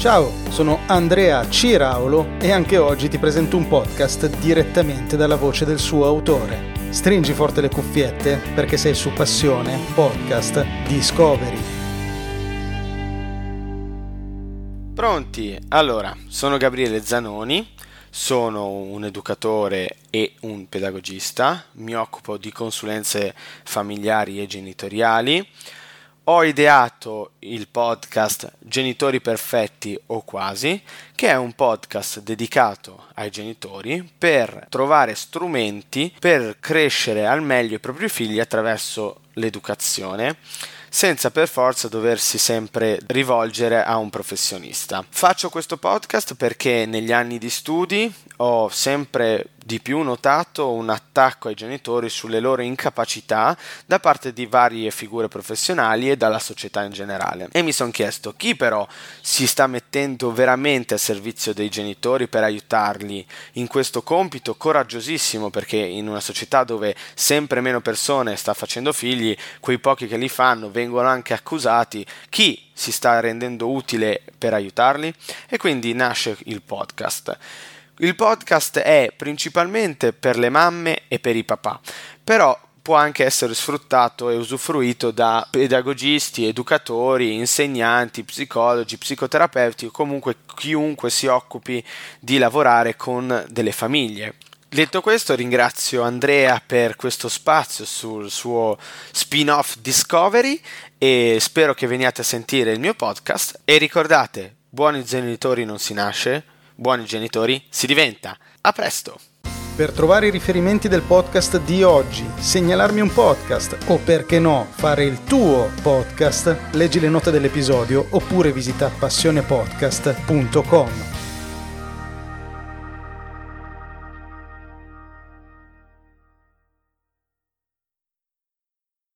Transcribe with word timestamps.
Ciao, 0.00 0.32
sono 0.48 0.78
Andrea 0.86 1.46
Ciraulo 1.50 2.38
e 2.40 2.50
anche 2.52 2.78
oggi 2.78 3.10
ti 3.10 3.18
presento 3.18 3.58
un 3.58 3.68
podcast 3.68 4.34
direttamente 4.38 5.14
dalla 5.14 5.36
voce 5.36 5.66
del 5.66 5.78
suo 5.78 6.06
autore. 6.06 6.72
Stringi 6.88 7.34
forte 7.34 7.60
le 7.60 7.68
cuffiette 7.68 8.40
perché 8.54 8.78
sei 8.78 8.94
su 8.94 9.12
Passione 9.12 9.78
Podcast 9.92 10.64
Discovery. 10.86 11.60
Pronti? 14.94 15.58
Allora, 15.68 16.16
sono 16.28 16.56
Gabriele 16.56 17.02
Zanoni, 17.02 17.74
sono 18.08 18.68
un 18.70 19.04
educatore 19.04 19.96
e 20.08 20.32
un 20.40 20.66
pedagogista, 20.66 21.62
mi 21.72 21.94
occupo 21.94 22.38
di 22.38 22.50
consulenze 22.50 23.34
familiari 23.64 24.40
e 24.40 24.46
genitoriali 24.46 25.46
ho 26.32 26.44
ideato 26.44 27.32
il 27.40 27.66
podcast 27.66 28.52
Genitori 28.60 29.20
Perfetti 29.20 29.98
o 30.06 30.22
quasi, 30.22 30.80
che 31.16 31.26
è 31.26 31.34
un 31.34 31.54
podcast 31.54 32.20
dedicato 32.20 33.06
ai 33.14 33.30
genitori 33.30 34.08
per 34.16 34.66
trovare 34.68 35.16
strumenti 35.16 36.14
per 36.20 36.58
crescere 36.60 37.26
al 37.26 37.42
meglio 37.42 37.74
i 37.74 37.80
propri 37.80 38.08
figli 38.08 38.38
attraverso 38.38 39.22
l'educazione 39.34 40.36
senza 40.92 41.30
per 41.30 41.48
forza 41.48 41.86
doversi 41.86 42.36
sempre 42.36 42.98
rivolgere 43.06 43.82
a 43.84 43.96
un 43.96 44.10
professionista. 44.10 45.04
Faccio 45.08 45.48
questo 45.48 45.76
podcast 45.76 46.34
perché 46.34 46.84
negli 46.84 47.12
anni 47.12 47.38
di 47.38 47.48
studi 47.48 48.12
ho 48.38 48.68
sempre 48.68 49.50
di 49.64 49.80
più 49.80 50.00
notato 50.00 50.72
un 50.72 50.88
attacco 50.88 51.48
ai 51.48 51.54
genitori 51.54 52.08
sulle 52.08 52.40
loro 52.40 52.62
incapacità 52.62 53.56
da 53.86 54.00
parte 54.00 54.32
di 54.32 54.46
varie 54.46 54.90
figure 54.90 55.28
professionali 55.28 56.10
e 56.10 56.16
dalla 56.16 56.38
società 56.38 56.82
in 56.82 56.90
generale. 56.90 57.48
E 57.52 57.62
mi 57.62 57.70
sono 57.70 57.90
chiesto 57.92 58.34
chi 58.36 58.56
però 58.56 58.86
si 59.20 59.46
sta 59.46 59.68
mettendo 59.68 60.32
veramente 60.32 60.94
a 60.94 60.98
servizio 60.98 61.54
dei 61.54 61.68
genitori 61.68 62.26
per 62.26 62.42
aiutarli 62.42 63.24
in 63.52 63.68
questo 63.68 64.02
compito 64.02 64.56
coraggiosissimo 64.56 65.50
perché 65.50 65.76
in 65.76 66.08
una 66.08 66.20
società 66.20 66.64
dove 66.64 66.96
sempre 67.14 67.60
meno 67.60 67.80
persone 67.80 68.34
sta 68.34 68.54
facendo 68.54 68.92
figli, 68.92 69.19
quei 69.60 69.78
pochi 69.78 70.06
che 70.06 70.16
li 70.16 70.28
fanno 70.28 70.70
vengono 70.70 71.08
anche 71.08 71.34
accusati, 71.34 72.04
chi 72.28 72.70
si 72.72 72.92
sta 72.92 73.20
rendendo 73.20 73.70
utile 73.70 74.22
per 74.38 74.54
aiutarli? 74.54 75.12
E 75.48 75.56
quindi 75.56 75.92
nasce 75.92 76.36
il 76.44 76.62
podcast. 76.62 77.38
Il 77.98 78.14
podcast 78.14 78.78
è 78.78 79.12
principalmente 79.14 80.12
per 80.12 80.38
le 80.38 80.48
mamme 80.48 81.02
e 81.08 81.18
per 81.18 81.36
i 81.36 81.44
papà, 81.44 81.78
però 82.24 82.58
può 82.82 82.94
anche 82.96 83.24
essere 83.24 83.54
sfruttato 83.54 84.30
e 84.30 84.36
usufruito 84.36 85.10
da 85.10 85.46
pedagogisti, 85.50 86.46
educatori, 86.46 87.34
insegnanti, 87.34 88.24
psicologi, 88.24 88.96
psicoterapeuti 88.96 89.86
o 89.86 89.90
comunque 89.90 90.36
chiunque 90.56 91.10
si 91.10 91.26
occupi 91.26 91.84
di 92.18 92.38
lavorare 92.38 92.96
con 92.96 93.44
delle 93.48 93.72
famiglie. 93.72 94.34
Detto 94.72 95.00
questo, 95.00 95.34
ringrazio 95.34 96.02
Andrea 96.02 96.62
per 96.64 96.94
questo 96.94 97.28
spazio 97.28 97.84
sul 97.84 98.30
suo 98.30 98.78
spin-off 99.10 99.78
Discovery 99.80 100.60
e 100.96 101.38
spero 101.40 101.74
che 101.74 101.88
veniate 101.88 102.20
a 102.20 102.24
sentire 102.24 102.70
il 102.70 102.78
mio 102.78 102.94
podcast 102.94 103.62
e 103.64 103.78
ricordate, 103.78 104.58
buoni 104.68 105.02
genitori 105.02 105.64
non 105.64 105.80
si 105.80 105.92
nasce, 105.92 106.44
buoni 106.76 107.04
genitori 107.04 107.60
si 107.68 107.88
diventa. 107.88 108.38
A 108.60 108.70
presto! 108.70 109.18
Per 109.74 109.90
trovare 109.90 110.28
i 110.28 110.30
riferimenti 110.30 110.86
del 110.86 111.02
podcast 111.02 111.58
di 111.62 111.82
oggi, 111.82 112.24
segnalarmi 112.38 113.00
un 113.00 113.12
podcast 113.12 113.76
o 113.86 113.96
perché 113.96 114.38
no 114.38 114.68
fare 114.70 115.02
il 115.02 115.24
tuo 115.24 115.68
podcast, 115.82 116.56
leggi 116.74 117.00
le 117.00 117.08
note 117.08 117.32
dell'episodio 117.32 118.06
oppure 118.10 118.52
visita 118.52 118.88
passionepodcast.com. 118.88 121.19